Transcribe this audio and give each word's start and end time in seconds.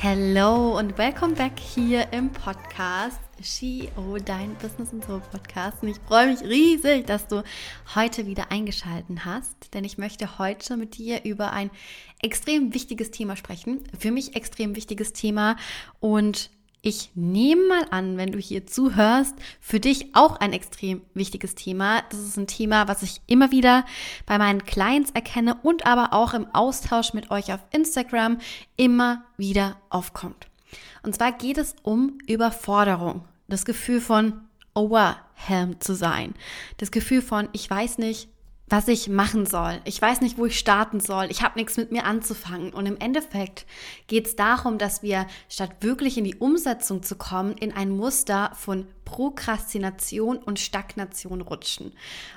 Hello 0.00 0.78
und 0.78 0.96
welcome 0.96 1.34
back 1.34 1.58
hier 1.58 2.12
im 2.12 2.30
Podcast 2.30 3.18
CEO, 3.42 4.18
dein 4.24 4.54
Business 4.54 4.92
und 4.92 5.04
Soul 5.04 5.20
Podcast. 5.32 5.82
Und 5.82 5.88
ich 5.88 5.96
freue 6.06 6.28
mich 6.28 6.40
riesig, 6.42 7.04
dass 7.04 7.26
du 7.26 7.42
heute 7.96 8.24
wieder 8.24 8.52
eingeschaltet 8.52 9.24
hast, 9.24 9.74
denn 9.74 9.82
ich 9.82 9.98
möchte 9.98 10.38
heute 10.38 10.76
mit 10.76 10.98
dir 10.98 11.24
über 11.24 11.52
ein 11.52 11.72
extrem 12.22 12.74
wichtiges 12.74 13.10
Thema 13.10 13.34
sprechen. 13.34 13.82
Für 13.98 14.12
mich 14.12 14.36
extrem 14.36 14.76
wichtiges 14.76 15.14
Thema 15.14 15.56
und 15.98 16.50
ich 16.80 17.10
nehme 17.14 17.66
mal 17.66 17.86
an, 17.90 18.16
wenn 18.16 18.32
du 18.32 18.38
hier 18.38 18.66
zuhörst, 18.66 19.34
für 19.60 19.80
dich 19.80 20.14
auch 20.14 20.36
ein 20.36 20.52
extrem 20.52 21.02
wichtiges 21.12 21.54
Thema. 21.54 22.02
Das 22.10 22.20
ist 22.20 22.36
ein 22.36 22.46
Thema, 22.46 22.86
was 22.86 23.02
ich 23.02 23.20
immer 23.26 23.50
wieder 23.50 23.84
bei 24.26 24.38
meinen 24.38 24.64
Clients 24.64 25.10
erkenne 25.10 25.56
und 25.62 25.86
aber 25.86 26.12
auch 26.12 26.34
im 26.34 26.46
Austausch 26.54 27.14
mit 27.14 27.30
euch 27.30 27.52
auf 27.52 27.60
Instagram 27.72 28.38
immer 28.76 29.24
wieder 29.36 29.76
aufkommt. 29.90 30.46
Und 31.02 31.14
zwar 31.14 31.32
geht 31.32 31.58
es 31.58 31.74
um 31.82 32.18
Überforderung. 32.26 33.24
Das 33.48 33.64
Gefühl 33.64 34.00
von 34.00 34.40
overwhelmed 34.74 35.82
zu 35.82 35.94
sein. 35.94 36.34
Das 36.76 36.90
Gefühl 36.90 37.22
von, 37.22 37.48
ich 37.52 37.68
weiß 37.68 37.98
nicht, 37.98 38.28
was 38.68 38.88
ich 38.88 39.08
machen 39.08 39.46
soll. 39.46 39.80
Ich 39.84 40.00
weiß 40.00 40.20
nicht, 40.20 40.38
wo 40.38 40.46
ich 40.46 40.58
starten 40.58 41.00
soll. 41.00 41.26
Ich 41.30 41.42
habe 41.42 41.58
nichts 41.58 41.76
mit 41.76 41.92
mir 41.92 42.04
anzufangen. 42.04 42.72
Und 42.72 42.86
im 42.86 42.98
Endeffekt 42.98 43.66
geht 44.06 44.26
es 44.26 44.36
darum, 44.36 44.78
dass 44.78 45.02
wir 45.02 45.26
statt 45.48 45.70
wirklich 45.80 46.18
in 46.18 46.24
die 46.24 46.36
Umsetzung 46.36 47.02
zu 47.02 47.16
kommen, 47.16 47.52
in 47.52 47.72
ein 47.72 47.90
Muster 47.90 48.52
von 48.54 48.86
Prokrastination 49.04 50.36
und 50.36 50.60
Stagnation 50.60 51.40
rutschen. 51.40 51.92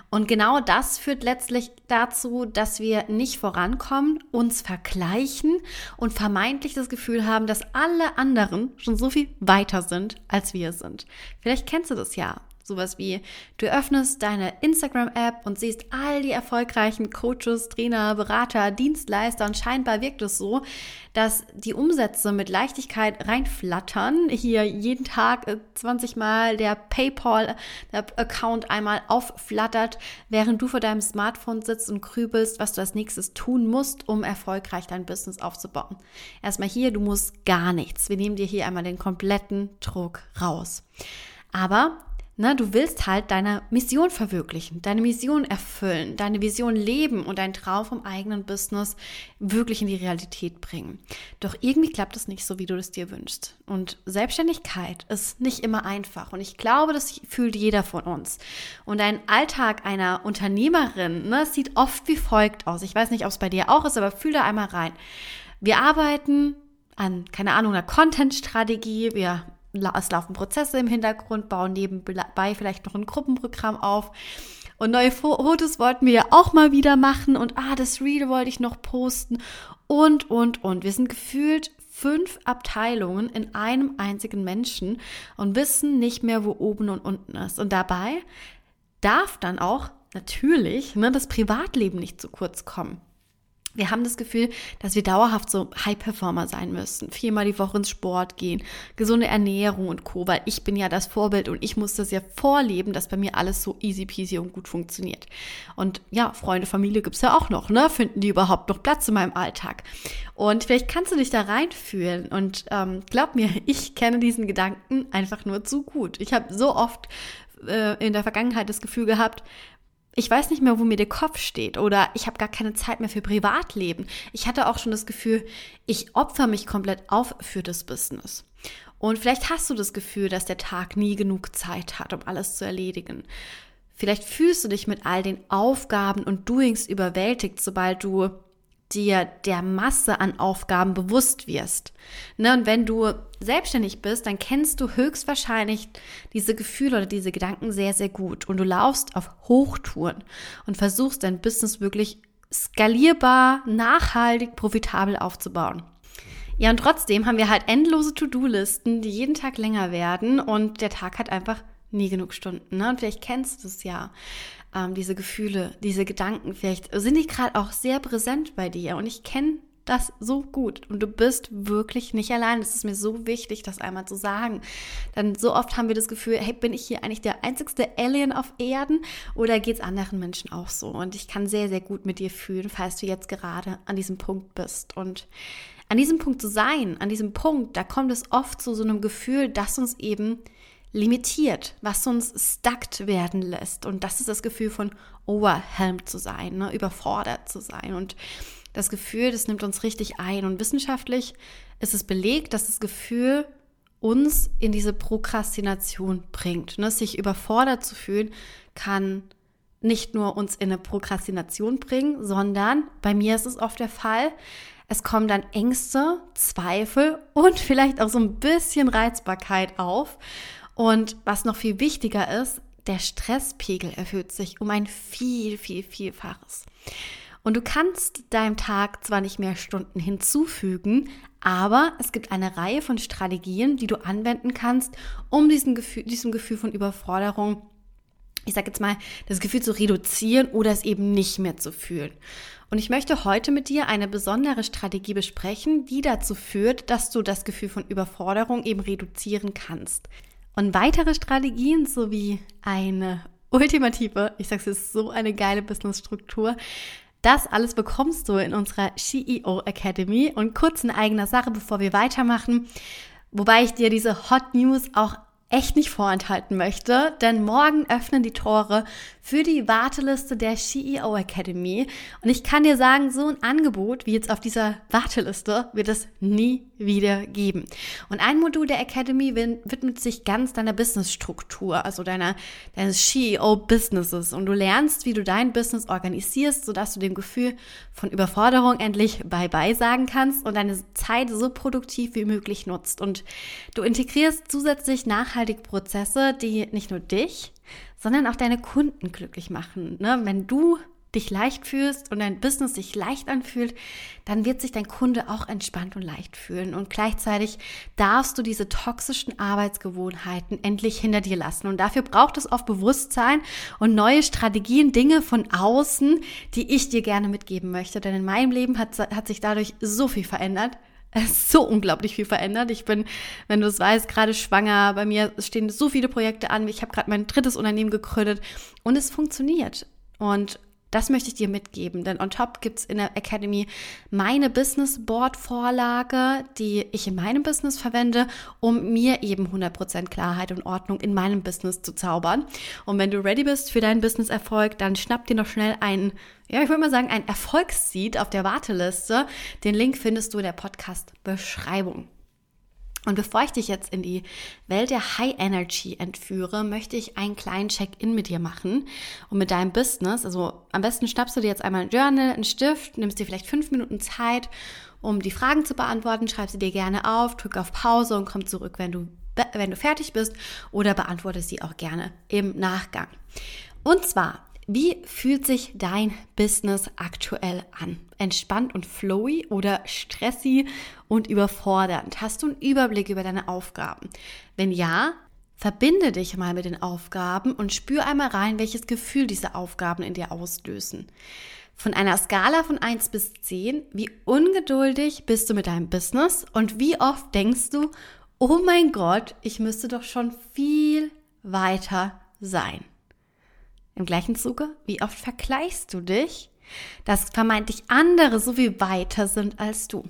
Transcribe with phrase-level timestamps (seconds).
[0.09, 5.57] Und genau das führt letztlich dazu, dass wir nicht vorankommen, uns vergleichen
[5.97, 10.71] und vermeintlich das Gefühl haben, dass alle anderen schon so viel weiter sind, als wir
[10.71, 11.05] sind.
[11.41, 12.39] Vielleicht kennst du das ja.
[12.63, 13.21] Sowas wie,
[13.57, 20.01] du öffnest deine Instagram-App und siehst all die erfolgreichen Coaches, Trainer, Berater, Dienstleister und scheinbar
[20.01, 20.61] wirkt es so,
[21.13, 24.29] dass die Umsätze mit Leichtigkeit reinflattern.
[24.29, 25.45] Hier jeden Tag
[25.75, 29.97] 20 äh, Mal der PayPal-Account einmal aufflattert,
[30.29, 34.23] während du vor deinem Smartphone sitzt und grübelst, was du als nächstes tun musst, um
[34.23, 35.97] erfolgreich dein Business aufzubauen.
[36.41, 38.09] Erstmal hier, du musst gar nichts.
[38.09, 40.83] Wir nehmen dir hier einmal den kompletten Druck raus.
[41.51, 41.97] Aber
[42.41, 47.53] na, du willst halt deine Mission verwirklichen, deine Mission erfüllen, deine Vision leben und deinen
[47.53, 48.95] Traum vom eigenen Business
[49.37, 50.97] wirklich in die Realität bringen.
[51.39, 53.53] Doch irgendwie klappt es nicht so, wie du es dir wünschst.
[53.67, 56.33] Und Selbstständigkeit ist nicht immer einfach.
[56.33, 58.39] Und ich glaube, das fühlt jeder von uns.
[58.85, 62.81] Und ein Alltag einer Unternehmerin ne, sieht oft wie folgt aus.
[62.81, 64.93] Ich weiß nicht, ob es bei dir auch ist, aber fühl da einmal rein.
[65.59, 66.55] Wir arbeiten
[66.95, 69.11] an, keine Ahnung, einer Content-Strategie.
[69.13, 74.11] Wir es laufen Prozesse im Hintergrund, bauen nebenbei vielleicht noch ein Gruppenprogramm auf.
[74.77, 78.49] Und neue Fotos wollten wir ja auch mal wieder machen und ah, das Reel wollte
[78.49, 79.37] ich noch posten
[79.87, 80.83] und, und, und.
[80.83, 84.99] Wir sind gefühlt fünf Abteilungen in einem einzigen Menschen
[85.37, 87.59] und wissen nicht mehr, wo oben und unten ist.
[87.59, 88.23] Und dabei
[89.01, 93.01] darf dann auch natürlich ne, das Privatleben nicht zu kurz kommen.
[93.73, 94.49] Wir haben das Gefühl,
[94.79, 97.09] dass wir dauerhaft so High-Performer sein müssen.
[97.11, 98.63] Viermal die Woche ins Sport gehen,
[98.95, 102.21] gesunde Ernährung und Co., weil ich bin ja das Vorbild und ich muss das ja
[102.35, 105.25] vorleben, dass bei mir alles so easy peasy und gut funktioniert.
[105.75, 107.89] Und ja, Freunde, Familie gibt's ja auch noch, ne?
[107.89, 109.83] Finden die überhaupt noch Platz in meinem Alltag?
[110.33, 115.05] Und vielleicht kannst du dich da reinfühlen und ähm, glaub mir, ich kenne diesen Gedanken
[115.11, 116.19] einfach nur zu gut.
[116.19, 117.07] Ich habe so oft
[117.67, 119.43] äh, in der Vergangenheit das Gefühl gehabt,
[120.15, 122.99] ich weiß nicht mehr, wo mir der Kopf steht oder ich habe gar keine Zeit
[122.99, 124.07] mehr für Privatleben.
[124.33, 125.45] Ich hatte auch schon das Gefühl,
[125.85, 128.43] ich opfer mich komplett auf für das Business.
[128.99, 132.57] Und vielleicht hast du das Gefühl, dass der Tag nie genug Zeit hat, um alles
[132.57, 133.23] zu erledigen.
[133.95, 138.29] Vielleicht fühlst du dich mit all den Aufgaben und Doings überwältigt, sobald du
[138.93, 141.93] dir der Masse an Aufgaben bewusst wirst.
[142.37, 145.89] Ne, und wenn du selbstständig bist, dann kennst du höchstwahrscheinlich
[146.33, 148.47] diese Gefühle oder diese Gedanken sehr, sehr gut.
[148.47, 150.23] Und du laufst auf Hochtouren
[150.65, 152.19] und versuchst dein Business wirklich
[152.53, 155.83] skalierbar, nachhaltig, profitabel aufzubauen.
[156.57, 160.89] Ja, und trotzdem haben wir halt endlose To-Do-Listen, die jeden Tag länger werden und der
[160.89, 162.77] Tag hat einfach nie genug Stunden.
[162.77, 162.89] Ne?
[162.89, 164.11] Und vielleicht kennst du es ja
[164.73, 169.05] ähm, diese Gefühle, diese Gedanken, vielleicht sind die gerade auch sehr präsent bei dir und
[169.05, 172.61] ich kenne das so gut und du bist wirklich nicht allein.
[172.61, 174.61] Es ist mir so wichtig, das einmal zu sagen.
[175.15, 178.31] Denn so oft haben wir das Gefühl, hey, bin ich hier eigentlich der einzigste Alien
[178.31, 179.01] auf Erden
[179.35, 180.89] oder geht es anderen Menschen auch so?
[180.89, 184.17] Und ich kann sehr, sehr gut mit dir fühlen, falls du jetzt gerade an diesem
[184.17, 184.95] Punkt bist.
[184.95, 185.27] Und
[185.89, 189.01] an diesem Punkt zu sein, an diesem Punkt, da kommt es oft zu so einem
[189.01, 190.39] Gefühl, dass uns eben
[190.93, 193.85] limitiert, was uns stuckt werden lässt.
[193.85, 194.91] Und das ist das Gefühl von
[195.25, 196.73] overwhelmed zu sein, ne?
[196.73, 197.93] überfordert zu sein.
[197.93, 198.15] Und
[198.73, 200.45] das Gefühl, das nimmt uns richtig ein.
[200.45, 201.33] Und wissenschaftlich
[201.79, 203.45] ist es belegt, dass das Gefühl
[203.99, 206.77] uns in diese Prokrastination bringt.
[206.77, 206.91] Ne?
[206.91, 208.31] Sich überfordert zu fühlen,
[208.75, 209.23] kann
[209.81, 214.31] nicht nur uns in eine Prokrastination bringen, sondern bei mir ist es oft der Fall,
[214.87, 220.17] Es kommen dann Ängste, Zweifel und vielleicht auch so ein bisschen Reizbarkeit auf.
[220.81, 226.65] Und was noch viel wichtiger ist, der Stresspegel erhöht sich um ein viel, viel, vielfaches.
[227.43, 232.81] Und du kannst deinem Tag zwar nicht mehr Stunden hinzufügen, aber es gibt eine Reihe
[232.81, 234.95] von Strategien, die du anwenden kannst,
[235.29, 237.61] um diesen Gefühl, diesem Gefühl von Überforderung,
[238.47, 242.11] ich sage jetzt mal, das Gefühl zu reduzieren oder es eben nicht mehr zu fühlen.
[242.71, 247.21] Und ich möchte heute mit dir eine besondere Strategie besprechen, die dazu führt, dass du
[247.21, 250.09] das Gefühl von Überforderung eben reduzieren kannst.
[250.55, 253.21] Und weitere Strategien sowie eine
[253.51, 256.55] ultimative, ich es ist so eine geile Businessstruktur,
[257.21, 260.31] das alles bekommst du in unserer CEO Academy.
[260.33, 262.67] Und kurz in eigener Sache, bevor wir weitermachen,
[263.31, 265.15] wobei ich dir diese Hot News auch
[265.49, 268.85] echt nicht vorenthalten möchte, denn morgen öffnen die Tore
[269.21, 271.87] für die Warteliste der CEO Academy.
[272.21, 276.07] Und ich kann dir sagen, so ein Angebot wie jetzt auf dieser Warteliste wird es
[276.19, 277.65] nie wieder geben.
[278.09, 282.35] Und ein Modul der Academy widmet sich ganz deiner Businessstruktur, also deiner,
[282.75, 284.33] deines CEO-Businesses.
[284.33, 287.53] Und du lernst, wie du dein Business organisierst, sodass du dem Gefühl
[287.93, 293.01] von Überforderung endlich Bye-bye sagen kannst und deine Zeit so produktiv wie möglich nutzt.
[293.01, 293.23] Und
[293.75, 297.53] du integrierst zusätzlich nachhaltige Prozesse, die nicht nur dich,
[298.01, 299.97] sondern auch deine Kunden glücklich machen.
[299.99, 300.21] Ne?
[300.23, 300.77] Wenn du
[301.13, 303.75] dich leicht fühlst und dein Business sich leicht anfühlt,
[304.23, 306.73] dann wird sich dein Kunde auch entspannt und leicht fühlen.
[306.73, 307.59] Und gleichzeitig
[307.97, 311.67] darfst du diese toxischen Arbeitsgewohnheiten endlich hinter dir lassen.
[311.67, 313.41] Und dafür braucht es oft Bewusstsein
[313.79, 316.21] und neue Strategien, Dinge von außen,
[316.55, 317.99] die ich dir gerne mitgeben möchte.
[317.99, 320.77] Denn in meinem Leben hat, hat sich dadurch so viel verändert
[321.27, 322.71] so unglaublich viel verändert.
[322.71, 323.05] Ich bin,
[323.47, 324.93] wenn du es weißt, gerade schwanger.
[324.93, 326.67] Bei mir stehen so viele Projekte an.
[326.67, 328.41] Ich habe gerade mein drittes Unternehmen gegründet
[328.83, 329.85] und es funktioniert.
[330.17, 330.59] Und
[330.91, 333.67] das möchte ich dir mitgeben, denn on top gibt's in der Academy
[334.09, 338.27] meine Business Board Vorlage, die ich in meinem Business verwende,
[338.59, 342.45] um mir eben 100% Klarheit und Ordnung in meinem Business zu zaubern.
[342.85, 346.11] Und wenn du ready bist für deinen Business Erfolg, dann schnapp dir noch schnell einen,
[346.49, 349.25] ja, ich würde mal sagen, ein Erfolgsseed auf der Warteliste.
[349.63, 352.07] Den Link findest du in der Podcast Beschreibung.
[353.05, 354.23] Und bevor ich dich jetzt in die
[354.67, 358.87] Welt der High Energy entführe, möchte ich einen kleinen Check-in mit dir machen
[359.29, 360.23] und mit deinem Business.
[360.23, 363.47] Also am besten schnappst du dir jetzt einmal ein Journal, einen Stift, nimmst dir vielleicht
[363.47, 364.49] fünf Minuten Zeit,
[365.01, 368.45] um die Fragen zu beantworten, schreib sie dir gerne auf, drück auf Pause und komm
[368.45, 369.07] zurück, wenn du,
[369.53, 370.33] wenn du fertig bist
[370.71, 373.07] oder beantworte sie auch gerne im Nachgang.
[373.83, 377.97] Und zwar, wie fühlt sich dein Business aktuell an?
[378.17, 380.67] Entspannt und flowy oder stressy
[381.07, 382.21] und überfordernd?
[382.21, 384.09] Hast du einen Überblick über deine Aufgaben?
[384.55, 385.13] Wenn ja,
[385.55, 390.13] verbinde dich mal mit den Aufgaben und spür einmal rein, welches Gefühl diese Aufgaben in
[390.13, 391.07] dir auslösen.
[391.75, 396.79] Von einer Skala von 1 bis 10, wie ungeduldig bist du mit deinem Business und
[396.79, 397.91] wie oft denkst du,
[398.39, 401.11] oh mein Gott, ich müsste doch schon viel
[401.43, 402.83] weiter sein.
[404.01, 406.49] Im gleichen Zuge, wie oft vergleichst du dich,
[407.05, 410.03] dass vermeintlich andere so viel weiter sind als du?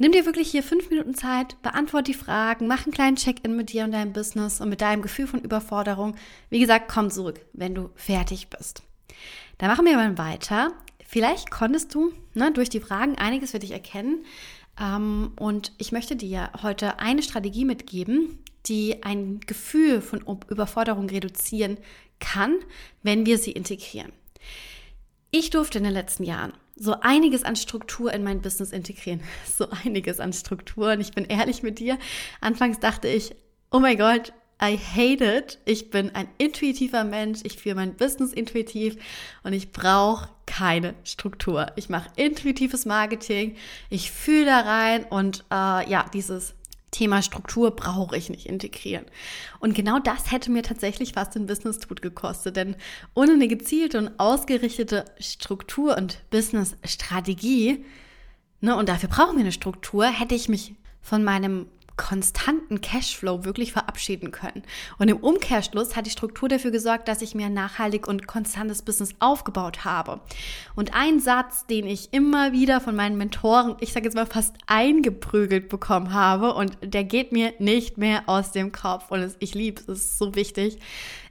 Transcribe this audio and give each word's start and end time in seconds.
Nimm 0.00 0.12
dir 0.12 0.24
wirklich 0.24 0.52
hier 0.52 0.62
fünf 0.62 0.88
Minuten 0.88 1.14
Zeit, 1.14 1.60
beantworte 1.60 2.12
die 2.12 2.18
Fragen, 2.18 2.66
mach 2.66 2.86
einen 2.86 2.94
kleinen 2.94 3.16
Check-in 3.16 3.56
mit 3.56 3.74
dir 3.74 3.84
und 3.84 3.92
deinem 3.92 4.14
Business 4.14 4.62
und 4.62 4.70
mit 4.70 4.80
deinem 4.80 5.02
Gefühl 5.02 5.26
von 5.26 5.42
Überforderung. 5.42 6.16
Wie 6.48 6.58
gesagt, 6.58 6.88
komm 6.88 7.10
zurück, 7.10 7.44
wenn 7.52 7.74
du 7.74 7.90
fertig 7.94 8.48
bist. 8.48 8.82
Dann 9.58 9.68
machen 9.68 9.84
wir 9.84 9.96
mal 9.96 10.16
weiter. 10.16 10.72
Vielleicht 11.06 11.50
konntest 11.50 11.94
du 11.94 12.14
ne, 12.32 12.52
durch 12.52 12.70
die 12.70 12.80
Fragen 12.80 13.18
einiges 13.18 13.50
für 13.50 13.58
dich 13.58 13.72
erkennen. 13.72 14.24
Ähm, 14.80 15.32
und 15.38 15.72
ich 15.76 15.92
möchte 15.92 16.16
dir 16.16 16.52
heute 16.62 17.00
eine 17.00 17.22
Strategie 17.22 17.66
mitgeben, 17.66 18.38
die 18.66 19.02
ein 19.02 19.40
Gefühl 19.40 20.00
von 20.00 20.24
Überforderung 20.48 21.08
reduzieren 21.08 21.78
kann, 22.20 22.56
wenn 23.02 23.26
wir 23.26 23.38
sie 23.38 23.52
integrieren. 23.52 24.12
Ich 25.30 25.50
durfte 25.50 25.78
in 25.78 25.84
den 25.84 25.92
letzten 25.92 26.24
Jahren 26.24 26.52
so 26.76 27.00
einiges 27.00 27.42
an 27.42 27.56
Struktur 27.56 28.12
in 28.12 28.22
mein 28.22 28.42
Business 28.42 28.72
integrieren. 28.72 29.22
So 29.46 29.68
einiges 29.84 30.20
an 30.20 30.32
Struktur. 30.32 30.92
Und 30.92 31.00
ich 31.00 31.12
bin 31.12 31.24
ehrlich 31.24 31.62
mit 31.62 31.78
dir. 31.78 31.98
Anfangs 32.40 32.78
dachte 32.78 33.08
ich, 33.08 33.34
oh 33.70 33.78
mein 33.78 33.96
Gott, 33.96 34.32
I 34.62 34.78
hate 34.78 35.24
it. 35.24 35.58
Ich 35.64 35.90
bin 35.90 36.14
ein 36.14 36.28
intuitiver 36.38 37.04
Mensch. 37.04 37.40
Ich 37.44 37.56
führe 37.56 37.76
mein 37.76 37.94
Business 37.94 38.32
intuitiv 38.32 38.96
und 39.42 39.52
ich 39.52 39.72
brauche 39.72 40.30
keine 40.46 40.94
Struktur. 41.04 41.72
Ich 41.76 41.88
mache 41.88 42.10
intuitives 42.16 42.86
Marketing. 42.86 43.56
Ich 43.90 44.10
fühle 44.10 44.46
da 44.46 44.60
rein 44.60 45.04
und 45.04 45.44
äh, 45.50 45.90
ja, 45.90 46.06
dieses 46.12 46.54
Thema 46.96 47.20
Struktur 47.20 47.70
brauche 47.72 48.16
ich 48.16 48.30
nicht 48.30 48.46
integrieren. 48.46 49.04
Und 49.60 49.74
genau 49.74 49.98
das 49.98 50.32
hätte 50.32 50.50
mir 50.50 50.62
tatsächlich 50.62 51.12
fast 51.12 51.34
den 51.34 51.46
Business 51.46 51.78
Tut 51.78 52.00
gekostet, 52.00 52.56
denn 52.56 52.74
ohne 53.14 53.32
eine 53.32 53.48
gezielte 53.48 53.98
und 53.98 54.18
ausgerichtete 54.18 55.04
Struktur 55.18 55.96
und 55.96 56.18
Business 56.30 56.76
Strategie, 56.84 57.84
ne, 58.60 58.76
und 58.76 58.88
dafür 58.88 59.10
brauchen 59.10 59.36
wir 59.36 59.40
eine 59.40 59.52
Struktur, 59.52 60.06
hätte 60.06 60.34
ich 60.34 60.48
mich 60.48 60.74
von 61.02 61.22
meinem 61.22 61.66
konstanten 61.96 62.80
Cashflow 62.80 63.44
wirklich 63.44 63.72
verabschieden 63.72 64.30
können. 64.30 64.62
Und 64.98 65.08
im 65.08 65.16
Umkehrschluss 65.16 65.96
hat 65.96 66.06
die 66.06 66.10
Struktur 66.10 66.48
dafür 66.48 66.70
gesorgt, 66.70 67.08
dass 67.08 67.22
ich 67.22 67.34
mir 67.34 67.46
ein 67.46 67.54
nachhaltig 67.54 68.06
und 68.06 68.26
konstantes 68.26 68.82
Business 68.82 69.14
aufgebaut 69.18 69.84
habe. 69.84 70.20
Und 70.74 70.94
ein 70.94 71.20
Satz, 71.20 71.66
den 71.66 71.86
ich 71.86 72.12
immer 72.12 72.52
wieder 72.52 72.80
von 72.80 72.94
meinen 72.94 73.16
Mentoren, 73.16 73.76
ich 73.80 73.92
sage 73.92 74.04
jetzt 74.06 74.14
mal 74.14 74.26
fast 74.26 74.54
eingeprügelt 74.66 75.68
bekommen 75.68 76.12
habe 76.12 76.54
und 76.54 76.76
der 76.82 77.04
geht 77.04 77.32
mir 77.32 77.54
nicht 77.58 77.98
mehr 77.98 78.24
aus 78.26 78.52
dem 78.52 78.72
Kopf 78.72 79.10
und 79.10 79.34
ich 79.38 79.54
liebe 79.54 79.80
es, 79.80 79.88
ist 79.88 80.18
so 80.18 80.34
wichtig, 80.34 80.78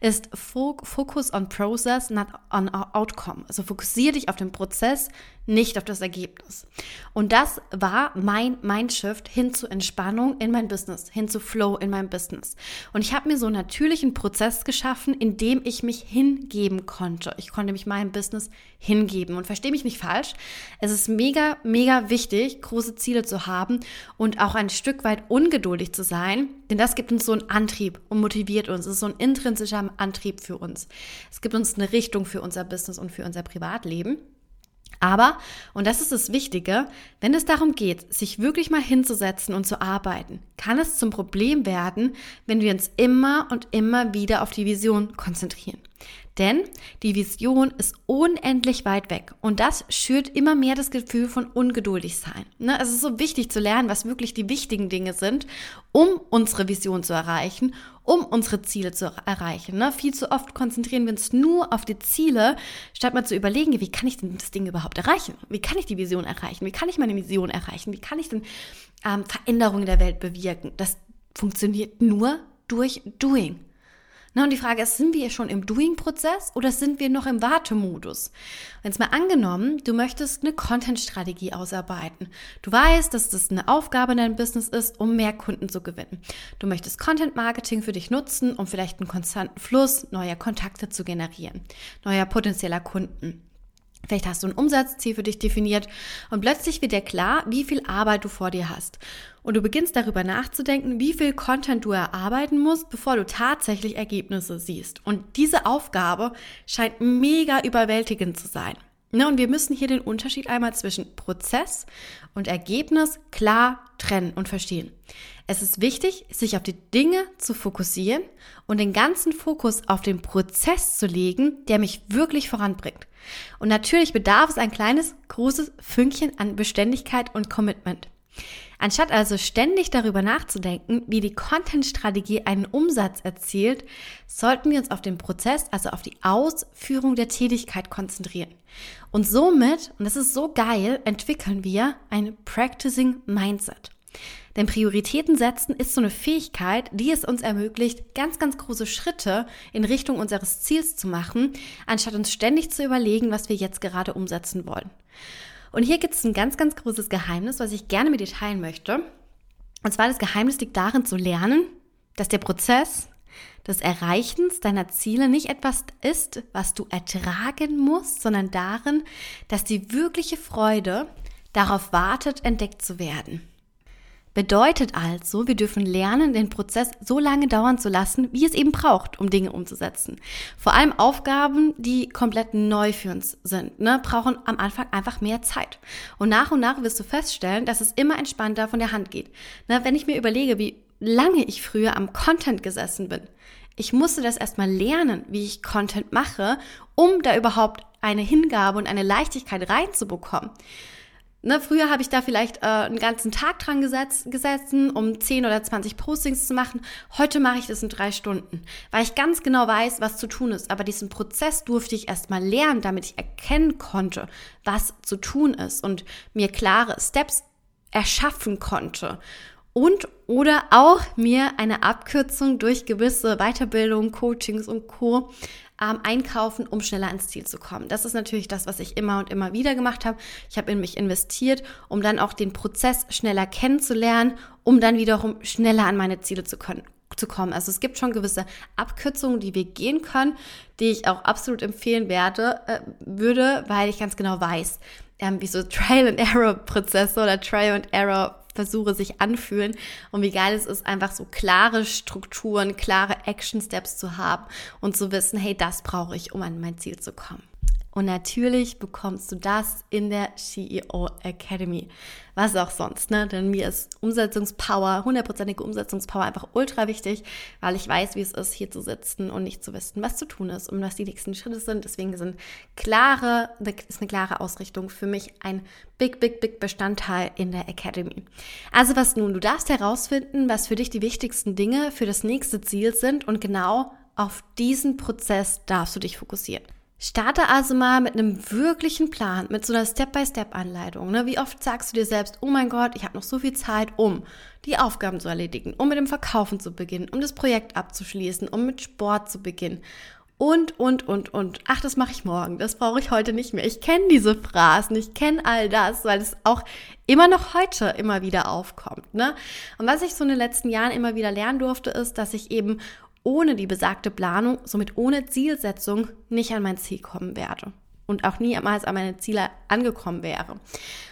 ist 0.01 0.29
Focus 0.34 1.34
on 1.34 1.50
Process, 1.50 2.10
not 2.10 2.27
on 2.51 2.69
Outcome. 2.69 3.45
Also 3.48 3.63
fokussiere 3.63 4.13
dich 4.13 4.29
auf 4.29 4.36
den 4.36 4.51
Prozess, 4.51 5.10
nicht 5.46 5.78
auf 5.78 5.84
das 5.84 6.02
Ergebnis. 6.02 6.68
Und 7.14 7.32
das 7.32 7.62
war 7.72 8.12
mein 8.16 8.58
Mindshift 8.62 9.28
hin 9.28 9.54
zu 9.54 9.68
Entspannung 9.68 10.40
in 10.40 10.52
mein 10.52 10.68
Business, 10.68 11.10
hin 11.10 11.28
zu 11.28 11.40
Flow 11.40 11.78
in 11.78 11.90
meinem 11.90 12.10
Business. 12.10 12.56
Und 12.94 13.02
ich 13.02 13.14
habe 13.14 13.30
mir 13.30 13.38
so 13.38 13.46
einen 13.46 13.56
natürlichen 13.56 14.14
Prozess 14.14 14.66
geschaffen, 14.66 15.14
in 15.14 15.38
dem 15.38 15.62
ich 15.64 15.84
mich 15.84 16.02
hingeben 16.02 16.86
konnte. 16.86 17.36
Ich 17.38 17.52
konnte 17.52 17.74
mich 17.74 17.86
meinem 17.86 18.12
Business 18.12 18.50
hingeben. 18.80 19.38
Und 19.38 19.48
verstehe 19.48 19.72
mich 19.72 19.84
nicht 19.84 19.98
falsch, 19.98 20.34
es 20.80 20.92
ist 20.92 21.10
mega, 21.10 21.58
mega 21.64 22.10
wichtig, 22.10 22.62
große 22.62 22.96
Ziele 22.96 23.24
zu 23.24 23.48
haben 23.48 23.80
und 24.18 24.40
auch 24.40 24.56
ein 24.56 24.70
Stück 24.70 25.04
weit 25.04 25.24
ungeduldig 25.30 25.94
zu 25.94 26.04
sein, 26.04 26.50
denn 26.70 26.78
das 26.78 26.96
gibt 26.96 27.12
uns 27.12 27.25
so 27.25 27.32
einen 27.32 27.50
Antrieb 27.50 28.00
und 28.10 28.22
motiviert 28.22 28.70
uns. 28.70 28.86
Es 28.86 28.94
ist 28.94 29.00
so 29.00 29.08
ein 29.08 29.16
intrinsischer 29.18 29.92
Antrieb 29.98 30.42
für 30.42 30.58
uns. 30.58 30.88
Es 31.32 31.42
gibt 31.42 31.56
uns 31.56 31.75
eine 31.75 31.92
Richtung 31.92 32.25
für 32.25 32.42
unser 32.42 32.64
Business 32.64 33.00
und 33.00 33.12
für 33.12 33.25
unser 33.25 33.44
Privatleben. 33.44 34.18
Aber, 35.00 35.38
und 35.74 35.88
das 35.88 36.02
ist 36.02 36.12
das 36.12 36.32
Wichtige, 36.32 36.88
wenn 37.22 37.34
es 37.34 37.46
darum 37.46 37.74
geht, 37.74 38.14
sich 38.14 38.40
wirklich 38.40 38.70
mal 38.70 38.82
hinzusetzen 38.82 39.54
und 39.56 39.66
zu 39.66 39.82
arbeiten, 39.82 40.40
kann 40.58 40.80
es 40.80 40.98
zum 40.98 41.10
Problem 41.10 41.66
werden, 41.66 42.16
wenn 42.46 42.62
wir 42.62 42.72
uns 42.72 42.92
immer 42.98 43.48
und 43.52 43.68
immer 43.72 44.14
wieder 44.14 44.42
auf 44.42 44.52
die 44.52 44.66
Vision 44.66 45.16
konzentrieren. 45.16 45.80
Denn 46.38 46.63
die 47.01 47.15
Vision 47.15 47.74
ist 47.77 47.96
unendlich 48.08 48.84
weit 48.84 49.10
weg 49.10 49.34
und 49.39 49.62
das 49.62 49.86
schürt 49.88 50.27
immer 50.27 50.54
mehr 50.54 50.75
das 50.75 50.92
Gefühl 50.92 51.30
von 51.30 51.46
ungeduldig 51.46 52.18
sein. 52.18 52.46
Ne? 52.58 52.77
Es 52.82 52.89
ist 52.89 53.00
so 53.00 53.20
wichtig 53.20 53.50
zu 53.51 53.62
lernen, 53.62 53.88
was 53.88 54.04
wirklich 54.04 54.34
die 54.34 54.50
wichtigen 54.50 54.89
Dinge 54.89 55.13
sind, 55.13 55.48
um 55.94 56.20
unsere 56.30 56.68
Vision 56.68 57.04
zu 57.04 57.13
erreichen, 57.13 57.74
um 58.04 58.25
unsere 58.25 58.62
Ziele 58.62 58.92
zu 58.92 59.13
erreichen. 59.25 59.77
Ne? 59.77 59.94
Viel 59.94 60.13
zu 60.13 60.30
oft 60.30 60.54
konzentrieren 60.54 61.06
wir 61.06 61.13
uns 61.13 61.32
nur 61.32 61.72
auf 61.72 61.86
die 61.86 62.00
Ziele, 62.00 62.58
statt 62.94 63.13
mal 63.13 63.25
zu 63.25 63.36
überlegen, 63.36 63.80
wie 63.80 63.92
kann 63.92 64.08
ich 64.08 64.18
denn 64.18 64.38
das 64.38 64.51
Ding 64.51 64.68
überhaupt 64.68 64.98
erreichen? 64.98 65.36
Wie 65.48 65.62
kann 65.62 65.77
ich 65.77 65.86
die 65.86 65.98
Vision 65.98 66.25
erreichen? 66.25 66.65
Wie 66.65 66.72
kann 66.72 66.89
ich 66.89 66.98
meine 66.98 67.15
Vision 67.15 67.50
erreichen? 67.50 67.94
Wie 67.94 68.01
kann 68.01 68.20
ich 68.20 68.27
denn 68.27 68.44
ähm, 69.06 69.24
Veränderungen 69.25 69.86
der 69.86 70.01
Welt 70.01 70.20
bewirken? 70.20 70.74
Das 70.75 70.98
funktioniert 71.34 72.01
nur 72.01 72.39
durch 72.68 73.01
Doing. 73.20 73.64
Na, 74.38 74.44
und 74.44 74.50
die 74.50 74.58
Frage 74.58 74.82
ist, 74.82 74.98
sind 74.98 75.15
wir 75.15 75.30
schon 75.30 75.48
im 75.48 75.65
Doing-Prozess 75.65 76.51
oder 76.56 76.74
sind 76.74 77.00
wir 77.00 77.10
noch 77.10 77.25
im 77.25 77.42
Wartemodus? 77.42 78.32
Wenn 78.82 78.92
es 78.92 79.00
mal 79.00 79.08
angenommen, 79.12 79.77
du 79.86 79.94
möchtest 79.94 80.44
eine 80.44 80.51
Content-Strategie 80.51 81.54
ausarbeiten. 81.54 82.27
Du 82.62 82.70
weißt, 82.70 83.13
dass 83.13 83.30
das 83.30 83.50
eine 83.50 83.70
Aufgabe 83.70 84.12
in 84.12 84.18
deinem 84.18 84.36
Business 84.36 84.68
ist, 84.68 85.00
um 85.00 85.15
mehr 85.15 85.32
Kunden 85.32 85.70
zu 85.70 85.80
gewinnen. 85.80 86.22
Du 86.60 86.68
möchtest 86.68 87.00
Content-Marketing 87.00 87.82
für 87.82 87.94
dich 87.94 88.12
nutzen, 88.12 88.58
um 88.58 88.68
vielleicht 88.68 89.00
einen 89.00 89.08
konstanten 89.08 89.58
Fluss 89.58 90.12
neuer 90.12 90.36
Kontakte 90.36 90.89
zu 90.89 91.06
generieren, 91.06 91.62
neuer 92.04 92.25
potenzieller 92.25 92.82
Kunden. 92.82 93.42
Vielleicht 94.08 94.26
hast 94.26 94.44
du 94.44 94.48
ein 94.48 94.54
Umsatzziel 94.54 95.16
für 95.16 95.24
dich 95.24 95.40
definiert 95.40 95.88
und 96.30 96.42
plötzlich 96.42 96.82
wird 96.82 96.92
dir 96.92 97.02
klar, 97.02 97.44
wie 97.48 97.64
viel 97.64 97.82
Arbeit 97.88 98.24
du 98.24 98.30
vor 98.30 98.52
dir 98.52 98.70
hast. 98.70 99.00
Und 99.44 99.56
du 99.56 99.62
beginnst 99.62 99.96
darüber 99.96 100.24
nachzudenken, 100.24 101.00
wie 101.00 101.14
viel 101.14 101.34
Content 101.34 101.86
du 101.86 101.92
erarbeiten 101.92 102.60
musst, 102.60 102.90
bevor 102.90 103.16
du 103.16 103.26
tatsächlich 103.26 103.96
Ergebnisse 103.96 104.60
siehst. 104.60 105.06
Und 105.06 105.38
diese 105.38 105.66
Aufgabe 105.66 106.34
scheint 106.66 107.00
mega 107.00 107.60
überwältigend 107.62 108.40
zu 108.40 108.48
sein. 108.48 108.76
Ne, 109.12 109.28
und 109.28 109.38
wir 109.38 109.48
müssen 109.48 109.76
hier 109.76 109.88
den 109.88 110.02
Unterschied 110.02 110.50
einmal 110.50 110.74
zwischen 110.74 111.16
Prozess 111.16 111.86
und 112.34 112.48
Ergebnis 112.48 113.20
klar 113.32 113.86
trennen 113.98 114.34
und 114.36 114.50
verstehen. 114.50 114.92
Es 115.48 115.62
ist 115.62 115.80
wichtig, 115.80 116.26
sich 116.32 116.58
auf 116.58 116.64
die 116.64 116.74
Dinge 116.74 117.24
zu 117.38 117.54
fokussieren 117.54 118.24
und 118.66 118.80
den 118.80 118.94
ganzen 118.94 119.32
Fokus 119.32 119.88
auf 119.88 120.02
den 120.02 120.22
Prozess 120.22 120.98
zu 120.98 121.06
legen, 121.06 121.66
der 121.68 121.78
mich 121.78 122.02
wirklich 122.08 122.50
voranbringt. 122.50 123.08
Und 123.60 123.70
natürlich 123.70 124.12
bedarf 124.12 124.50
es 124.50 124.58
ein 124.58 124.72
kleines, 124.72 125.16
großes 125.28 125.72
Fünkchen 125.80 126.38
an 126.40 126.56
Beständigkeit 126.56 127.34
und 127.36 127.50
Commitment. 127.50 128.10
Anstatt 128.86 129.12
also 129.12 129.39
ständig 129.39 129.89
darüber 129.89 130.22
nachzudenken, 130.22 131.01
wie 131.08 131.20
die 131.20 131.34
Content-Strategie 131.34 132.46
einen 132.46 132.65
Umsatz 132.65 133.22
erzielt, 133.22 133.84
sollten 134.27 134.70
wir 134.70 134.77
uns 134.77 134.92
auf 134.92 135.01
den 135.01 135.18
Prozess, 135.18 135.65
also 135.72 135.89
auf 135.89 136.04
die 136.04 136.18
Ausführung 136.22 137.15
der 137.15 137.27
Tätigkeit 137.27 137.89
konzentrieren. 137.89 138.54
Und 139.10 139.27
somit, 139.27 139.92
und 139.98 140.06
das 140.06 140.15
ist 140.15 140.36
so 140.36 140.54
geil, 140.54 141.00
entwickeln 141.04 141.63
wir 141.63 141.96
ein 142.12 142.38
Practicing 142.46 143.24
Mindset. 143.25 143.89
Denn 144.56 144.68
Prioritäten 144.68 145.36
setzen 145.36 145.75
ist 145.75 145.96
so 145.96 146.01
eine 146.01 146.12
Fähigkeit, 146.12 146.92
die 146.94 147.10
es 147.10 147.25
uns 147.25 147.42
ermöglicht, 147.42 148.13
ganz, 148.13 148.38
ganz 148.38 148.56
große 148.56 148.86
Schritte 148.86 149.48
in 149.74 149.84
Richtung 149.84 150.20
unseres 150.20 150.62
Ziels 150.62 150.96
zu 150.96 151.08
machen, 151.08 151.54
anstatt 151.88 152.13
uns 152.13 152.32
ständig 152.32 152.70
zu 152.70 152.86
überlegen, 152.86 153.32
was 153.32 153.50
wir 153.50 153.56
jetzt 153.56 153.82
gerade 153.82 154.13
umsetzen 154.13 154.68
wollen. 154.68 154.92
Und 155.75 155.84
hier 155.84 155.98
gibt 155.98 156.13
es 156.13 156.24
ein 156.24 156.32
ganz, 156.32 156.55
ganz 156.55 156.77
großes 156.77 157.10
Geheimnis, 157.10 157.60
was 157.60 157.74
ich 157.74 157.89
gerne 157.89 158.10
mit 158.10 158.22
dir 158.22 158.27
teilen 158.27 158.62
möchte. 158.62 159.01
Und 159.84 159.94
zwar 159.94 160.08
das 160.08 160.20
Geheimnis 160.20 160.58
liegt 160.62 160.77
darin 160.77 161.05
zu 161.05 161.17
lernen, 161.17 161.65
dass 162.15 162.29
der 162.29 162.38
Prozess 162.38 163.10
des 163.67 163.82
Erreichens 163.82 164.62
deiner 164.62 164.88
Ziele 164.88 165.27
nicht 165.27 165.50
etwas 165.50 165.84
ist, 166.01 166.44
was 166.53 166.75
du 166.75 166.88
ertragen 166.89 167.77
musst, 167.77 168.22
sondern 168.22 168.51
darin, 168.51 169.03
dass 169.50 169.65
die 169.65 169.91
wirkliche 169.91 170.38
Freude 170.38 171.10
darauf 171.51 171.91
wartet, 171.91 172.46
entdeckt 172.46 172.82
zu 172.82 172.98
werden. 172.98 173.41
Bedeutet 174.36 174.96
also, 174.96 175.48
wir 175.48 175.56
dürfen 175.56 175.86
lernen, 175.86 176.34
den 176.34 176.50
Prozess 176.50 176.92
so 177.00 177.20
lange 177.20 177.48
dauern 177.48 177.77
zu 177.77 177.88
lassen, 177.88 178.27
wie 178.34 178.46
es 178.46 178.54
eben 178.54 178.74
braucht, 178.74 179.18
um 179.18 179.30
Dinge 179.30 179.54
umzusetzen. 179.54 180.20
Vor 180.58 180.74
allem 180.74 180.92
Aufgaben, 180.92 181.74
die 181.77 182.10
komplett 182.10 182.54
neu 182.54 182.92
für 182.92 183.12
uns 183.12 183.38
sind, 183.44 183.80
ne, 183.80 184.01
brauchen 184.04 184.38
am 184.44 184.58
Anfang 184.58 184.88
einfach 184.92 185.22
mehr 185.22 185.42
Zeit. 185.42 185.80
Und 186.18 186.27
nach 186.27 186.51
und 186.51 186.60
nach 186.60 186.84
wirst 186.84 187.00
du 187.00 187.06
feststellen, 187.06 187.65
dass 187.65 187.80
es 187.80 187.94
immer 187.94 188.20
entspannter 188.20 188.68
von 188.68 188.80
der 188.80 188.92
Hand 188.92 189.10
geht. 189.10 189.32
Ne, 189.70 189.80
wenn 189.86 189.96
ich 189.96 190.06
mir 190.06 190.18
überlege, 190.18 190.58
wie 190.58 190.84
lange 191.00 191.46
ich 191.46 191.62
früher 191.62 191.96
am 191.96 192.12
Content 192.12 192.62
gesessen 192.62 193.08
bin, 193.08 193.22
ich 193.77 193.94
musste 193.94 194.22
das 194.22 194.36
erstmal 194.36 194.70
lernen, 194.70 195.24
wie 195.30 195.46
ich 195.46 195.63
Content 195.63 196.12
mache, 196.12 196.58
um 196.96 197.22
da 197.22 197.38
überhaupt 197.38 197.86
eine 198.01 198.22
Hingabe 198.22 198.80
und 198.80 198.88
eine 198.88 199.04
Leichtigkeit 199.04 199.70
reinzubekommen. 199.70 200.50
Ne, 201.46 201.62
früher 201.62 201.92
habe 201.92 202.02
ich 202.02 202.10
da 202.10 202.24
vielleicht 202.24 202.64
äh, 202.64 202.66
einen 202.66 202.98
ganzen 202.98 203.32
Tag 203.32 203.60
dran 203.60 203.80
gesetz, 203.80 204.24
gesessen, 204.25 204.90
um 204.90 205.22
10 205.22 205.46
oder 205.46 205.62
20 205.62 205.96
Postings 205.96 206.48
zu 206.48 206.56
machen. 206.56 206.82
Heute 207.20 207.40
mache 207.40 207.60
ich 207.60 207.68
das 207.68 207.84
in 207.84 207.90
drei 207.90 208.12
Stunden, 208.12 208.64
weil 208.90 209.04
ich 209.04 209.14
ganz 209.14 209.44
genau 209.44 209.68
weiß, 209.68 210.02
was 210.02 210.18
zu 210.18 210.25
tun 210.25 210.52
ist. 210.52 210.72
Aber 210.72 210.84
diesen 210.84 211.08
Prozess 211.08 211.64
durfte 211.64 211.94
ich 211.94 212.08
erstmal 212.08 212.44
lernen, 212.44 212.82
damit 212.82 213.06
ich 213.06 213.18
erkennen 213.20 213.78
konnte, 213.78 214.28
was 214.64 214.96
zu 215.04 215.18
tun 215.18 215.54
ist 215.54 215.84
und 215.84 216.04
mir 216.34 216.48
klare 216.48 217.00
Steps 217.00 217.44
erschaffen 217.92 218.58
konnte. 218.58 219.20
Und 219.72 220.08
oder 220.25 220.64
auch 220.72 221.02
mir 221.16 221.52
eine 221.58 221.84
Abkürzung 221.84 222.58
durch 222.58 222.88
gewisse 222.88 223.38
Weiterbildung, 223.38 224.12
Coachings 224.12 224.68
und 224.68 224.88
Co 224.88 225.30
ähm, 225.82 226.00
einkaufen, 226.03 226.67
um 226.67 226.82
schneller 226.82 227.08
ans 227.08 227.27
Ziel 227.27 227.46
zu 227.46 227.58
kommen. 227.58 227.88
Das 227.88 228.05
ist 228.05 228.13
natürlich 228.13 228.48
das, 228.48 228.65
was 228.65 228.79
ich 228.79 228.98
immer 228.98 229.20
und 229.20 229.29
immer 229.29 229.53
wieder 229.53 229.75
gemacht 229.75 230.05
habe. 230.05 230.17
Ich 230.50 230.58
habe 230.58 230.72
in 230.72 230.79
mich 230.79 230.98
investiert, 230.98 231.63
um 231.89 232.01
dann 232.01 232.20
auch 232.20 232.34
den 232.34 232.53
Prozess 232.53 233.05
schneller 233.10 233.46
kennenzulernen, 233.46 234.36
um 234.63 234.79
dann 234.79 234.98
wiederum 234.98 235.38
schneller 235.44 235.86
an 235.86 235.98
meine 235.98 236.22
Ziele 236.22 236.44
zu 236.44 236.58
können 236.58 236.84
zu 237.15 237.27
kommen. 237.27 237.53
Also 237.53 237.72
es 237.72 237.79
gibt 237.79 237.98
schon 237.98 238.12
gewisse 238.12 238.46
Abkürzungen, 238.75 239.39
die 239.39 239.55
wir 239.55 239.65
gehen 239.65 240.01
können, 240.01 240.36
die 240.79 240.91
ich 240.91 241.08
auch 241.08 241.24
absolut 241.24 241.62
empfehlen 241.62 242.10
werde, 242.10 242.60
äh, 242.67 242.79
würde, 243.00 243.63
weil 243.67 243.89
ich 243.89 244.00
ganz 244.00 244.15
genau 244.15 244.41
weiß, 244.41 244.79
ähm, 245.20 245.41
wie 245.41 245.48
so 245.48 245.63
Trial 245.70 246.08
and 246.08 246.20
Error 246.20 246.53
Prozesse 246.53 247.22
oder 247.22 247.39
Trial 247.39 247.75
and 247.75 247.88
Error 247.94 248.45
Versuche 248.56 248.96
sich 248.96 249.22
anfühlen 249.22 249.76
und 250.12 250.22
wie 250.22 250.32
geil 250.32 250.56
es 250.56 250.66
ist, 250.66 250.86
einfach 250.88 251.12
so 251.12 251.26
klare 251.30 251.86
Strukturen, 251.86 252.76
klare 252.76 253.18
Action 253.26 253.62
Steps 253.62 253.98
zu 253.98 254.18
haben 254.18 254.46
und 254.80 254.98
zu 254.98 255.12
wissen, 255.12 255.38
hey, 255.38 255.56
das 255.56 255.84
brauche 255.84 256.16
ich, 256.16 256.34
um 256.34 256.42
an 256.42 256.60
mein 256.60 256.78
Ziel 256.78 256.98
zu 256.98 257.12
kommen. 257.12 257.44
Und 257.98 258.04
natürlich 258.04 258.78
bekommst 258.78 259.32
du 259.32 259.38
das 259.38 259.86
in 259.90 260.10
der 260.10 260.36
CEO 260.36 261.08
Academy. 261.24 261.88
Was 262.34 262.58
auch 262.58 262.70
sonst, 262.70 263.10
ne? 263.10 263.25
Denn 263.25 263.50
mir 263.50 263.70
ist 263.70 263.96
Umsetzungspower, 264.02 265.06
hundertprozentige 265.06 265.64
Umsetzungspower 265.64 266.24
einfach 266.24 266.50
ultra 266.52 266.90
wichtig, 266.90 267.24
weil 267.62 267.78
ich 267.78 267.88
weiß, 267.88 268.16
wie 268.16 268.22
es 268.22 268.34
ist, 268.34 268.52
hier 268.52 268.70
zu 268.70 268.82
sitzen 268.82 269.32
und 269.32 269.44
nicht 269.44 269.64
zu 269.64 269.72
wissen, 269.72 270.02
was 270.02 270.18
zu 270.18 270.25
tun 270.25 270.50
ist 270.50 270.70
und 270.70 270.82
was 270.82 270.98
die 270.98 271.06
nächsten 271.06 271.34
Schritte 271.34 271.62
sind. 271.62 271.86
Deswegen 271.86 272.18
sind 272.18 272.38
klare, 272.75 273.52
ist 273.88 274.02
eine 274.02 274.10
klare 274.10 274.42
Ausrichtung 274.42 274.90
für 274.90 275.08
mich 275.08 275.34
ein 275.40 275.66
big, 275.98 276.20
big, 276.20 276.42
big 276.42 276.60
Bestandteil 276.60 277.32
in 277.38 277.54
der 277.54 277.70
Academy. 277.70 278.25
Also 278.74 278.98
was 278.98 279.16
nun? 279.16 279.34
Du 279.34 279.40
darfst 279.40 279.70
herausfinden, 279.70 280.50
was 280.50 280.68
für 280.68 280.75
dich 280.75 280.90
die 280.90 281.02
wichtigsten 281.02 281.56
Dinge 281.56 281.94
für 281.94 282.06
das 282.06 282.25
nächste 282.25 282.60
Ziel 282.60 282.94
sind 282.94 283.25
und 283.25 283.40
genau 283.40 283.94
auf 284.18 284.44
diesen 284.58 284.98
Prozess 284.98 285.62
darfst 285.66 285.96
du 285.96 286.02
dich 286.02 286.18
fokussieren. 286.18 286.75
Starte 286.98 287.50
also 287.50 287.75
mal 287.75 288.00
mit 288.00 288.14
einem 288.14 288.40
wirklichen 288.52 289.10
Plan, 289.10 289.48
mit 289.50 289.66
so 289.66 289.74
einer 289.74 289.86
Step-by-Step-Anleitung. 289.86 291.12
Ne? 291.12 291.25
Wie 291.25 291.38
oft 291.38 291.62
sagst 291.62 291.92
du 291.92 291.98
dir 291.98 292.06
selbst, 292.06 292.38
oh 292.40 292.48
mein 292.48 292.70
Gott, 292.70 292.94
ich 292.96 293.04
habe 293.04 293.16
noch 293.16 293.24
so 293.24 293.40
viel 293.40 293.54
Zeit, 293.54 293.90
um 293.98 294.24
die 294.64 294.78
Aufgaben 294.78 295.20
zu 295.20 295.28
erledigen, 295.28 295.74
um 295.78 295.90
mit 295.90 295.98
dem 295.98 296.08
Verkaufen 296.08 296.60
zu 296.60 296.74
beginnen, 296.74 297.10
um 297.12 297.20
das 297.20 297.34
Projekt 297.34 297.75
abzuschließen, 297.75 298.48
um 298.48 298.66
mit 298.66 298.82
Sport 298.82 299.30
zu 299.30 299.40
beginnen. 299.42 299.82
und, 300.38 300.78
und, 300.80 301.08
und, 301.08 301.34
und. 301.34 301.60
Ach, 301.68 301.80
das 301.80 301.96
mache 301.96 302.12
ich 302.12 302.25
morgen, 302.25 302.58
das 302.58 302.75
brauche 302.75 303.00
ich 303.00 303.12
heute 303.12 303.32
nicht 303.32 303.54
mehr. 303.54 303.66
Ich 303.66 303.80
kenne 303.80 304.06
diese 304.10 304.36
Phrasen, 304.36 304.96
ich 304.96 305.14
kenne 305.14 305.46
all 305.46 305.70
das, 305.70 306.04
weil 306.04 306.20
es 306.20 306.36
auch 306.44 306.64
immer 307.08 307.28
noch 307.28 307.54
heute 307.54 307.94
immer 307.98 308.22
wieder 308.22 308.50
aufkommt. 308.50 309.14
Ne? 309.14 309.36
Und 309.78 309.88
was 309.88 310.02
ich 310.02 310.14
so 310.14 310.24
in 310.24 310.30
den 310.30 310.38
letzten 310.38 310.70
Jahren 310.70 310.92
immer 310.92 311.16
wieder 311.16 311.32
lernen 311.32 311.60
durfte, 311.60 311.90
ist, 311.90 312.18
dass 312.18 312.34
ich 312.34 312.52
eben 312.52 312.80
ohne 313.25 313.55
die 313.55 313.67
besagte 313.67 314.12
Planung, 314.12 314.60
somit 314.63 314.96
ohne 314.96 315.25
Zielsetzung, 315.25 316.08
nicht 316.29 316.53
an 316.53 316.63
mein 316.63 316.77
Ziel 316.77 317.00
kommen 317.00 317.36
werde 317.36 317.74
und 318.05 318.24
auch 318.24 318.39
niemals 318.39 318.86
an 318.86 318.94
meine 318.94 319.17
Ziele 319.17 319.50
angekommen 319.67 320.24
wäre. 320.24 320.60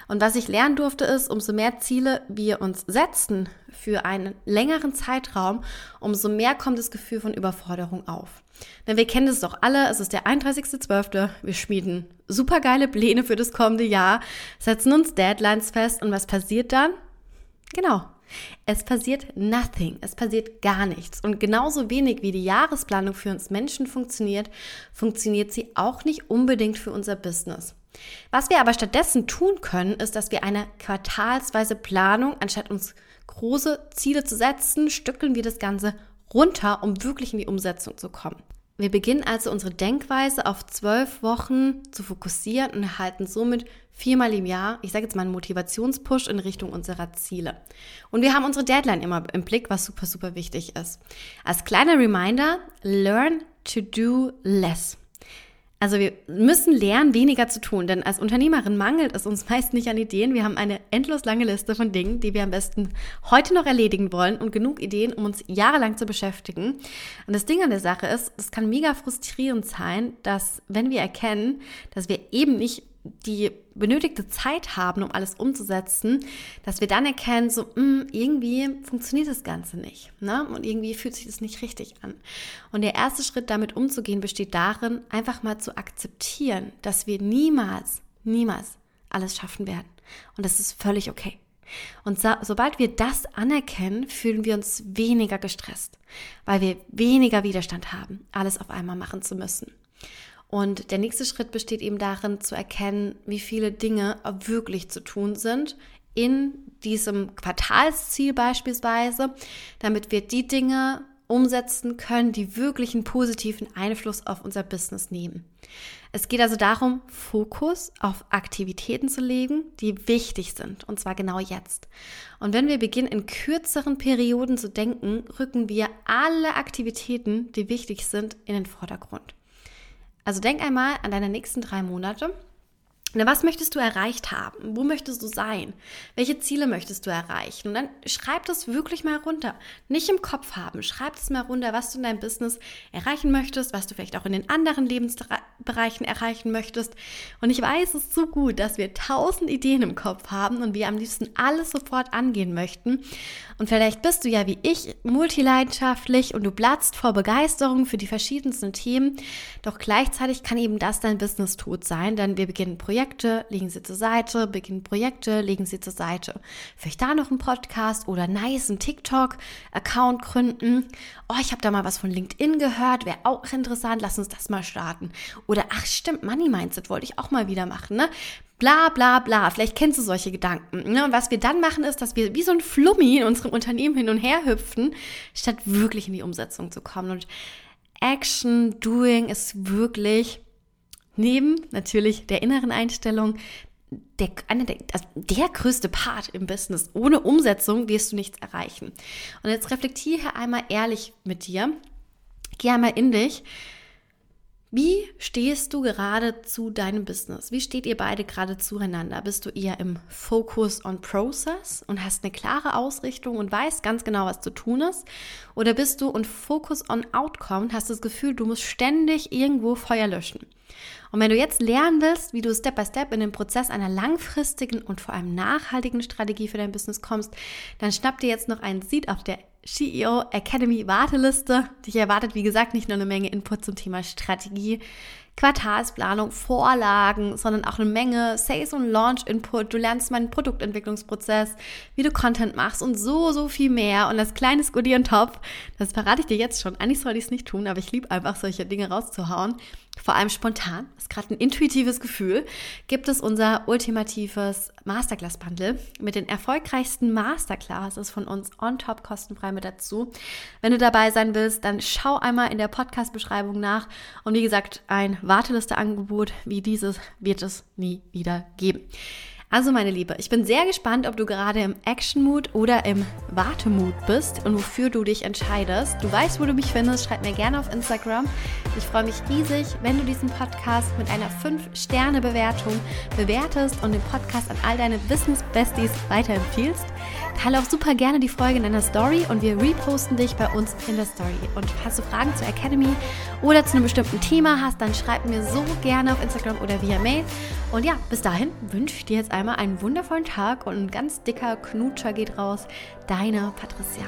Und 0.08 0.22
was 0.22 0.36
ich 0.36 0.48
lernen 0.48 0.76
durfte, 0.76 1.06
ist, 1.06 1.30
umso 1.30 1.54
mehr 1.54 1.80
Ziele 1.80 2.22
wir 2.28 2.62
uns 2.62 2.84
setzen 2.88 3.50
für 3.70 4.06
einen 4.06 4.36
längeren 4.46 4.94
Zeitraum, 4.94 5.64
umso 6.00 6.30
mehr 6.30 6.56
kommt 6.56 6.78
das 6.78 6.92
Gefühl 6.92 7.20
von 7.20 7.34
Überforderung 7.34 8.08
auf. 8.08 8.44
Denn 8.86 8.98
wir 8.98 9.08
kennen 9.08 9.28
das 9.28 9.40
doch 9.40 9.58
alle, 9.62 9.90
es 9.90 10.00
ist 10.00 10.14
der 10.14 10.26
31.12., 10.26 11.30
wir 11.42 11.54
schmieden 11.54 12.06
supergeile 12.28 12.88
Pläne 12.88 13.24
für 13.24 13.36
das 13.36 13.52
kommende 13.52 13.84
Jahr, 13.84 14.20
setzen 14.60 14.94
uns 14.94 15.16
Deadlines 15.16 15.72
fest 15.72 16.02
und 16.02 16.12
was 16.12 16.28
passiert 16.28 16.72
dann? 16.72 16.92
Genau, 17.74 18.04
es 18.66 18.84
passiert 18.84 19.36
nothing, 19.36 19.98
es 20.02 20.16
passiert 20.16 20.62
gar 20.62 20.86
nichts. 20.86 21.22
Und 21.22 21.40
genauso 21.40 21.90
wenig 21.90 22.22
wie 22.22 22.32
die 22.32 22.44
Jahresplanung 22.44 23.14
für 23.14 23.32
uns 23.32 23.50
Menschen 23.50 23.88
funktioniert, 23.88 24.50
funktioniert 24.94 25.52
sie 25.52 25.72
auch 25.76 26.06
nicht 26.06 26.30
unbedingt 26.30 26.78
für 26.78 26.92
unser 26.92 27.16
Business. 27.16 27.76
Was 28.32 28.50
wir 28.50 28.60
aber 28.60 28.74
stattdessen 28.74 29.28
tun 29.28 29.62
können, 29.62 29.94
ist, 29.94 30.16
dass 30.16 30.32
wir 30.32 30.44
eine 30.44 30.66
quartalsweise 30.80 31.76
Planung, 31.76 32.36
anstatt 32.40 32.72
uns 32.72 32.96
große 33.28 33.88
Ziele 33.94 34.24
zu 34.24 34.36
setzen, 34.36 34.90
stückeln 34.90 35.36
wir 35.36 35.44
das 35.44 35.60
Ganze 35.60 35.94
runter, 36.34 36.82
um 36.84 37.04
wirklich 37.04 37.34
in 37.34 37.40
die 37.40 37.48
Umsetzung 37.48 37.98
zu 37.98 38.10
kommen. 38.10 38.42
Wir 38.78 38.90
beginnen 38.90 39.24
also 39.24 39.52
unsere 39.52 39.72
Denkweise 39.72 40.48
auf 40.48 40.66
zwölf 40.66 41.22
Wochen 41.22 41.84
zu 41.92 42.02
fokussieren 42.02 42.72
und 42.72 42.84
erhalten 42.84 43.28
somit 43.28 43.66
viermal 43.94 44.34
im 44.34 44.46
Jahr, 44.46 44.80
ich 44.82 44.92
sage 44.92 45.06
jetzt 45.06 45.16
mal 45.16 45.22
einen 45.22 45.32
Motivationspush 45.32 46.28
in 46.28 46.40
Richtung 46.40 46.72
unserer 46.72 47.14
Ziele. 47.14 47.58
Und 48.12 48.22
wir 48.22 48.34
haben 48.34 48.44
unsere 48.44 48.66
Deadline 48.66 49.02
immer 49.02 49.24
im 49.34 49.44
Blick, 49.44 49.70
was 49.70 49.86
super, 49.86 50.06
super 50.06 50.36
wichtig 50.36 50.76
ist. 50.76 51.00
Als 51.44 51.64
kleiner 51.64 51.98
Reminder, 51.98 52.60
learn 52.82 53.44
to 53.64 53.82
do 53.82 54.34
less. 54.44 54.98
Also 55.84 56.00
wir 56.00 56.14
müssen 56.28 56.74
lernen, 56.74 57.14
weniger 57.14 57.50
zu 57.50 57.60
tun, 57.60 57.88
denn 57.88 58.04
als 58.04 58.18
Unternehmerin 58.18 58.78
mangelt 58.78 59.14
es 59.14 59.26
uns 59.26 59.50
meist 59.50 59.74
nicht 59.74 59.90
an 59.90 59.98
Ideen. 59.98 60.34
Wir 60.34 60.46
haben 60.46 60.56
eine 60.56 60.80
endlos 60.92 61.26
lange 61.26 61.44
Liste 61.44 61.76
von 61.76 61.92
Dingen, 61.92 62.22
die 62.22 62.34
wir 62.34 62.44
am 62.44 62.52
besten 62.52 62.94
heute 63.30 63.54
noch 63.54 63.66
erledigen 63.66 64.14
wollen 64.14 64.38
und 64.38 64.54
genug 64.54 64.82
Ideen, 64.82 65.12
um 65.12 65.26
uns 65.26 65.44
jahrelang 65.48 65.98
zu 65.98 66.06
beschäftigen. 66.06 66.76
Und 67.28 67.34
das 67.34 67.44
Ding 67.44 67.62
an 67.62 67.70
der 67.70 67.82
Sache 67.82 68.08
ist, 68.08 68.32
es 68.38 68.50
kann 68.50 68.70
mega 68.70 68.94
frustrierend 68.94 69.66
sein, 69.66 70.14
dass 70.24 70.62
wenn 70.70 70.90
wir 70.90 71.02
erkennen, 71.02 71.60
dass 71.94 72.08
wir 72.08 72.20
eben 72.32 72.56
nicht 72.56 72.84
die 73.04 73.52
benötigte 73.76 74.28
Zeit 74.30 74.78
haben, 74.78 75.04
um 75.04 75.12
alles 75.12 75.36
umzusetzen, 75.36 76.26
dass 76.64 76.80
wir 76.80 76.88
dann 76.88 77.06
erkennen, 77.06 77.50
so 77.50 77.64
mh, 77.64 77.76
hm, 77.76 78.08
irgendwie 78.12 78.70
funktioniert 78.84 79.28
das 79.28 79.44
Ganze 79.44 79.78
nicht. 79.78 80.12
Ne? 80.22 80.46
Und 80.48 80.66
irgendwie 80.66 80.94
fühlt 80.94 81.16
sich 81.16 81.26
das 81.26 81.42
nicht 81.42 81.62
richtig 81.62 81.96
an. 82.02 82.14
Und 82.72 82.82
der 82.82 82.96
erste 82.96 83.24
Schritt, 83.24 83.50
damit 83.50 83.76
umzugehen, 83.76 84.22
besteht 84.22 84.54
darin, 84.54 85.02
einfach 85.10 85.44
mal 85.44 85.58
zu 85.58 85.78
akzeptieren, 85.78 86.72
dass 86.82 87.08
wir 87.08 87.22
niemals, 87.22 88.02
niemals 88.24 88.78
alles 89.10 89.36
schaffen 89.36 89.68
werden. 89.68 89.88
Und 90.38 90.46
das 90.46 90.60
ist 90.60 90.82
völlig 90.82 91.10
okay. 91.10 91.40
Und 92.04 92.20
so, 92.20 92.34
sobald 92.42 92.80
wir 92.80 92.96
das 92.96 93.26
anerkennen, 93.34 94.08
fühlen 94.08 94.46
wir 94.46 94.54
uns 94.54 94.84
weniger 94.86 95.38
gestresst, 95.38 95.98
weil 96.46 96.62
wir 96.62 96.78
weniger 96.90 97.44
Widerstand 97.44 97.92
haben, 97.92 98.26
alles 98.32 98.60
auf 98.60 98.70
einmal 98.70 98.96
machen 98.96 99.22
zu 99.22 99.36
müssen. 99.36 99.72
Und 100.54 100.92
der 100.92 101.00
nächste 101.00 101.26
Schritt 101.26 101.50
besteht 101.50 101.82
eben 101.82 101.98
darin 101.98 102.40
zu 102.40 102.54
erkennen, 102.54 103.16
wie 103.26 103.40
viele 103.40 103.72
Dinge 103.72 104.18
wirklich 104.46 104.88
zu 104.92 105.00
tun 105.00 105.36
sind 105.36 105.76
in 106.14 106.54
diesem 106.84 107.36
Quartalsziel 107.36 108.34
beispielsweise, 108.34 109.34
damit 109.80 110.12
wir 110.12 110.22
die 110.22 110.46
Dinge 110.46 111.02
umsetzen 111.26 111.98
können, 111.98 112.34
die 112.34 112.56
wirklich 112.56 112.94
einen 112.94 113.04
positiven 113.04 113.68
Einfluss 113.76 114.28
auf 114.28 114.46
unser 114.46 114.62
Business 114.62 115.10
nehmen. 115.10 115.44
Es 116.12 116.28
geht 116.28 116.40
also 116.40 116.56
darum, 116.56 117.02
Fokus 117.08 117.92
auf 118.00 118.24
Aktivitäten 118.30 119.10
zu 119.10 119.22
legen, 119.22 119.64
die 119.80 120.08
wichtig 120.08 120.54
sind, 120.54 120.88
und 120.88 121.00
zwar 121.00 121.16
genau 121.16 121.40
jetzt. 121.40 121.88
Und 122.40 122.54
wenn 122.54 122.68
wir 122.68 122.78
beginnen, 122.78 123.08
in 123.08 123.26
kürzeren 123.26 123.98
Perioden 123.98 124.60
zu 124.60 124.70
denken, 124.70 125.24
rücken 125.40 125.68
wir 125.68 125.90
alle 126.06 126.54
Aktivitäten, 126.54 127.52
die 127.54 127.70
wichtig 127.70 128.06
sind, 128.06 128.38
in 128.46 128.54
den 128.54 128.68
Vordergrund. 128.68 129.34
Also 130.26 130.40
denk 130.40 130.62
einmal 130.62 130.96
an 131.04 131.12
deine 131.12 131.30
nächsten 131.30 131.62
drei 131.62 131.84
Monate 131.84 132.34
na, 133.16 133.28
was 133.28 133.44
möchtest 133.44 133.76
du 133.76 133.80
erreicht 133.80 134.32
haben? 134.32 134.76
Wo 134.76 134.84
möchtest 134.84 135.22
du 135.22 135.28
sein? 135.28 135.74
Welche 136.16 136.40
Ziele 136.40 136.66
möchtest 136.66 137.06
du 137.06 137.12
erreichen? 137.12 137.68
Und 137.68 137.76
dann 137.76 137.90
schreib 138.08 138.48
das 138.48 138.68
wirklich 138.68 139.04
mal 139.04 139.18
runter. 139.18 139.54
Nicht 139.88 140.10
im 140.10 140.24
Kopf 140.24 140.54
haben. 140.54 140.82
Schreib 140.82 141.14
das 141.16 141.30
mal 141.30 141.42
runter, 141.42 141.74
was 141.74 141.92
du 141.92 142.00
in 142.00 142.04
deinem 142.04 142.20
Business 142.20 142.58
erreichen 142.92 143.32
möchtest, 143.32 143.72
was 143.72 143.86
du 143.86 143.94
vielleicht 143.94 144.18
auch 144.18 144.26
in 144.26 144.32
den 144.32 144.50
anderen 144.50 144.88
Lebensbereichen 144.88 146.08
erreichen 146.08 146.52
möchtest. 146.52 146.96
Und 147.40 147.52
ich 147.52 147.62
weiß 147.62 147.94
es 147.94 148.16
so 148.16 148.26
gut, 148.26 148.58
dass 148.58 148.80
wir 148.80 148.96
tausend 148.96 149.52
Ideen 149.52 149.84
im 149.84 149.94
Kopf 149.94 150.32
haben 150.32 150.64
und 150.64 150.74
wir 150.74 150.88
am 150.88 150.98
liebsten 150.98 151.30
alles 151.36 151.70
sofort 151.70 152.14
angehen 152.14 152.56
möchten. 152.56 153.04
Und 153.58 153.70
vielleicht 153.70 154.02
bist 154.02 154.24
du 154.24 154.30
ja 154.30 154.48
wie 154.48 154.58
ich 154.62 154.96
multileidenschaftlich 155.04 156.34
und 156.34 156.44
du 156.44 156.52
platzt 156.52 156.96
vor 156.96 157.14
Begeisterung 157.14 157.86
für 157.86 157.98
die 157.98 158.08
verschiedensten 158.08 158.74
Themen. 158.74 159.18
Doch 159.62 159.78
gleichzeitig 159.80 160.44
kann 160.44 160.58
eben 160.58 160.80
das 160.80 161.00
dein 161.00 161.18
Business 161.18 161.58
tot 161.58 161.84
sein, 161.84 162.16
denn 162.16 162.38
wir 162.38 162.48
beginnen 162.48 162.78
Projekte 162.78 163.46
legen 163.50 163.70
sie 163.70 163.84
zur 163.84 163.96
Seite, 163.96 164.48
beginnen 164.48 164.84
Projekte, 164.84 165.42
legen 165.42 165.66
sie 165.66 165.80
zur 165.80 165.94
Seite. 165.94 166.40
Vielleicht 166.76 167.02
da 167.02 167.14
noch 167.14 167.32
ein 167.32 167.38
Podcast 167.38 168.08
oder 168.08 168.28
nice, 168.28 168.70
ein 168.70 168.80
TikTok-Account 168.80 170.22
gründen. 170.22 170.86
Oh, 171.30 171.36
ich 171.40 171.52
habe 171.52 171.62
da 171.62 171.72
mal 171.72 171.86
was 171.86 171.98
von 171.98 172.12
LinkedIn 172.12 172.60
gehört, 172.60 173.06
wäre 173.06 173.18
auch 173.24 173.44
interessant, 173.52 174.02
lass 174.02 174.18
uns 174.18 174.30
das 174.30 174.50
mal 174.50 174.64
starten. 174.64 175.12
Oder 175.48 175.66
ach 175.70 175.86
stimmt, 175.86 176.24
Money 176.24 176.50
Mindset 176.50 176.90
wollte 176.90 177.06
ich 177.06 177.20
auch 177.20 177.32
mal 177.32 177.48
wieder 177.48 177.66
machen, 177.66 177.98
ne? 177.98 178.10
Bla 178.64 178.88
bla 178.88 179.20
bla. 179.20 179.50
Vielleicht 179.50 179.76
kennst 179.76 179.98
du 179.98 180.02
solche 180.02 180.32
Gedanken. 180.32 180.90
Ne? 180.90 181.04
Und 181.04 181.12
was 181.12 181.30
wir 181.30 181.38
dann 181.38 181.60
machen, 181.60 181.84
ist, 181.84 182.02
dass 182.02 182.16
wir 182.16 182.34
wie 182.34 182.44
so 182.44 182.52
ein 182.54 182.62
Flummi 182.62 183.18
in 183.18 183.26
unserem 183.26 183.52
Unternehmen 183.52 183.98
hin 183.98 184.08
und 184.08 184.20
her 184.20 184.46
hüpfen, 184.46 184.96
statt 185.34 185.58
wirklich 185.66 186.08
in 186.08 186.14
die 186.14 186.22
Umsetzung 186.22 186.72
zu 186.72 186.80
kommen. 186.80 187.12
Und 187.12 187.28
Action, 188.00 188.80
Doing 188.80 189.28
ist 189.28 189.70
wirklich 189.70 190.40
neben 191.18 191.58
natürlich 191.72 192.26
der 192.26 192.42
inneren 192.42 192.72
Einstellung 192.72 193.36
der, 194.18 194.30
der, 194.30 194.78
also 194.94 195.06
der 195.16 195.50
größte 195.50 195.90
Part 195.90 196.30
im 196.30 196.48
Business. 196.48 196.90
Ohne 196.94 197.20
Umsetzung 197.20 197.90
wirst 197.90 198.14
du 198.14 198.16
nichts 198.16 198.40
erreichen. 198.40 198.94
Und 199.44 199.50
jetzt 199.50 199.72
reflektiere 199.72 200.38
einmal 200.38 200.64
ehrlich 200.70 201.12
mit 201.26 201.48
dir. 201.48 201.70
Geh 202.60 202.70
einmal 202.70 202.94
in 202.96 203.12
dich. 203.12 203.44
Wie 204.76 205.08
stehst 205.20 205.72
du 205.76 205.82
gerade 205.82 206.42
zu 206.42 206.72
deinem 206.72 207.06
Business? 207.06 207.52
Wie 207.52 207.62
steht 207.62 207.86
ihr 207.86 207.96
beide 207.96 208.24
gerade 208.24 208.58
zueinander? 208.58 209.22
Bist 209.22 209.46
du 209.46 209.52
eher 209.52 209.80
im 209.80 210.00
Focus 210.10 210.84
on 210.84 211.00
Process 211.00 211.84
und 211.86 212.04
hast 212.04 212.24
eine 212.24 212.32
klare 212.32 212.76
Ausrichtung 212.76 213.38
und 213.38 213.52
weißt 213.52 213.84
ganz 213.84 214.04
genau, 214.04 214.26
was 214.26 214.42
zu 214.42 214.50
tun 214.50 214.82
ist? 214.82 215.06
Oder 215.54 215.76
bist 215.76 216.02
du 216.02 216.10
und 216.10 216.26
Focus 216.26 216.90
on 216.90 217.06
Outcome 217.14 217.66
und 217.66 217.74
hast 217.74 217.92
das 217.92 218.02
Gefühl, 218.02 218.34
du 218.34 218.48
musst 218.48 218.64
ständig 218.64 219.32
irgendwo 219.32 219.76
Feuer 219.76 220.08
löschen? 220.08 220.48
Und 221.12 221.20
wenn 221.20 221.30
du 221.30 221.38
jetzt 221.38 221.62
lernen 221.62 222.02
willst, 222.02 222.34
wie 222.34 222.42
du 222.42 222.52
Step 222.56 222.74
by 222.74 222.84
Step 222.84 223.14
in 223.14 223.20
den 223.20 223.32
Prozess 223.32 223.70
einer 223.70 223.90
langfristigen 223.90 224.82
und 224.82 225.02
vor 225.02 225.14
allem 225.14 225.36
nachhaltigen 225.36 226.02
Strategie 226.02 226.48
für 226.48 226.58
dein 226.58 226.72
Business 226.72 227.04
kommst, 227.04 227.32
dann 227.78 227.92
schnapp 227.92 228.20
dir 228.22 228.30
jetzt 228.30 228.48
noch 228.48 228.64
einen 228.64 228.82
Seed 228.82 229.08
auf 229.08 229.24
der 229.24 229.38
CEO 229.66 230.26
Academy 230.32 230.88
Warteliste. 230.88 231.70
Dich 231.86 231.96
erwartet, 231.96 232.36
wie 232.36 232.44
gesagt, 232.44 232.74
nicht 232.74 232.88
nur 232.90 232.96
eine 232.96 233.06
Menge 233.06 233.30
Input 233.30 233.64
zum 233.64 233.76
Thema 233.76 234.04
Strategie, 234.04 234.80
Quartalsplanung, 235.36 236.32
Vorlagen, 236.32 237.38
sondern 237.38 237.66
auch 237.66 237.80
eine 237.80 237.90
Menge 237.90 238.38
Sales- 238.38 238.74
und 238.74 238.90
Launch-Input. 238.90 239.74
Du 239.74 239.78
lernst 239.78 240.12
meinen 240.12 240.30
Produktentwicklungsprozess, 240.30 241.56
wie 241.96 242.04
du 242.04 242.12
Content 242.12 242.56
machst 242.56 242.82
und 242.82 242.96
so, 242.96 243.32
so 243.32 243.48
viel 243.48 243.70
mehr. 243.70 244.10
Und 244.10 244.18
das 244.18 244.34
kleine 244.34 244.64
Goodie 244.72 244.96
on 244.96 245.04
top, 245.04 245.40
das 245.78 245.92
verrate 245.92 246.22
ich 246.22 246.28
dir 246.28 246.38
jetzt 246.38 246.62
schon. 246.62 246.76
Eigentlich 246.78 247.02
sollte 247.02 247.18
ich 247.18 247.26
es 247.26 247.32
nicht 247.32 247.48
tun, 247.48 247.68
aber 247.68 247.80
ich 247.80 247.92
liebe 247.92 248.10
einfach, 248.12 248.36
solche 248.36 248.66
Dinge 248.66 248.90
rauszuhauen. 248.90 249.56
Vor 250.02 250.16
allem 250.16 250.30
spontan, 250.30 250.88
ist 250.98 251.10
gerade 251.10 251.34
ein 251.34 251.38
intuitives 251.38 252.00
Gefühl, 252.00 252.46
gibt 252.88 253.08
es 253.08 253.22
unser 253.22 253.68
ultimatives 253.68 254.74
Masterclass-Bundle 254.86 255.80
mit 256.00 256.16
den 256.16 256.28
erfolgreichsten 256.28 257.14
Masterclasses 257.14 258.10
von 258.10 258.26
uns 258.26 258.50
on 258.60 258.80
top 258.80 259.04
kostenfrei 259.04 259.52
mit 259.52 259.64
dazu. 259.64 260.12
Wenn 260.62 260.72
du 260.72 260.80
dabei 260.80 261.12
sein 261.12 261.36
willst, 261.36 261.64
dann 261.64 261.80
schau 261.80 262.18
einmal 262.18 262.52
in 262.52 262.58
der 262.58 262.68
Podcast-Beschreibung 262.70 263.60
nach. 263.60 263.88
Und 264.24 264.34
wie 264.34 264.42
gesagt, 264.42 264.82
ein 264.88 265.18
Warteliste-Angebot 265.28 266.34
wie 266.46 266.62
dieses 266.62 267.00
wird 267.20 267.42
es 267.42 267.64
nie 267.76 268.02
wieder 268.12 268.46
geben. 268.58 268.82
Also 269.54 269.72
meine 269.72 269.92
Liebe, 269.92 270.16
ich 270.18 270.32
bin 270.32 270.46
sehr 270.46 270.66
gespannt, 270.66 271.06
ob 271.06 271.16
du 271.16 271.28
gerade 271.28 271.60
im 271.60 271.76
Action-Mood 271.86 272.56
oder 272.56 272.86
im 272.86 273.06
Wartemut 273.30 273.94
bist 274.08 274.44
und 274.48 274.56
wofür 274.56 274.90
du 274.90 275.04
dich 275.04 275.26
entscheidest. 275.26 275.98
Du 276.02 276.12
weißt, 276.12 276.40
wo 276.40 276.46
du 276.46 276.54
mich 276.54 276.66
findest. 276.66 277.06
Schreib 277.06 277.22
mir 277.24 277.34
gerne 277.34 277.60
auf 277.60 277.72
Instagram 277.72 278.26
Ich 278.80 278.84
freue 278.84 279.04
mich 279.04 279.14
riesig, 279.30 279.68
wenn 279.84 280.00
du 280.00 280.06
diesen 280.06 280.28
Podcast 280.28 280.88
mit 280.98 281.08
einer 281.12 281.30
5-Sterne-Bewertung 281.30 282.74
bewertest 283.16 283.84
und 283.84 283.92
den 283.92 284.02
Podcast 284.02 284.50
an 284.50 284.58
all 284.68 284.76
deine 284.76 284.98
Business-Besties 284.98 285.92
weiterempfiehlst. 286.10 286.88
Teile 287.42 287.60
auch 287.60 287.66
super 287.66 287.96
gerne 287.96 288.20
die 288.20 288.30
Folge 288.30 288.58
in 288.58 288.64
deiner 288.64 288.82
Story 288.82 289.26
und 289.30 289.42
wir 289.42 289.62
reposten 289.62 290.18
dich 290.18 290.36
bei 290.36 290.48
uns 290.50 290.76
in 290.88 290.96
der 290.96 291.06
Story. 291.06 291.34
Und 291.56 291.70
falls 291.84 291.98
du 291.98 292.02
Fragen 292.02 292.34
zur 292.36 292.48
Academy 292.48 292.90
oder 293.42 293.66
zu 293.66 293.74
einem 293.74 293.84
bestimmten 293.84 294.20
Thema 294.22 294.62
hast, 294.62 294.80
dann 294.82 294.94
schreib 294.94 295.26
mir 295.26 295.44
so 295.44 295.64
gerne 295.82 296.14
auf 296.14 296.24
Instagram 296.24 296.58
oder 296.62 296.82
via 296.82 297.00
Mail. 297.00 297.24
Und 297.72 297.86
ja, 297.86 297.94
bis 298.10 298.22
dahin 298.22 298.50
wünsche 298.62 298.96
ich 298.96 299.06
dir 299.06 299.18
jetzt 299.18 299.32
einmal 299.32 299.56
einen 299.56 299.82
wundervollen 299.82 300.26
Tag 300.26 300.66
und 300.66 300.76
ein 300.76 300.92
ganz 300.92 301.24
dicker 301.24 301.56
Knutscher 301.56 302.14
geht 302.14 302.38
raus. 302.38 302.68
Deine 303.08 303.54
Patricia. 303.56 304.06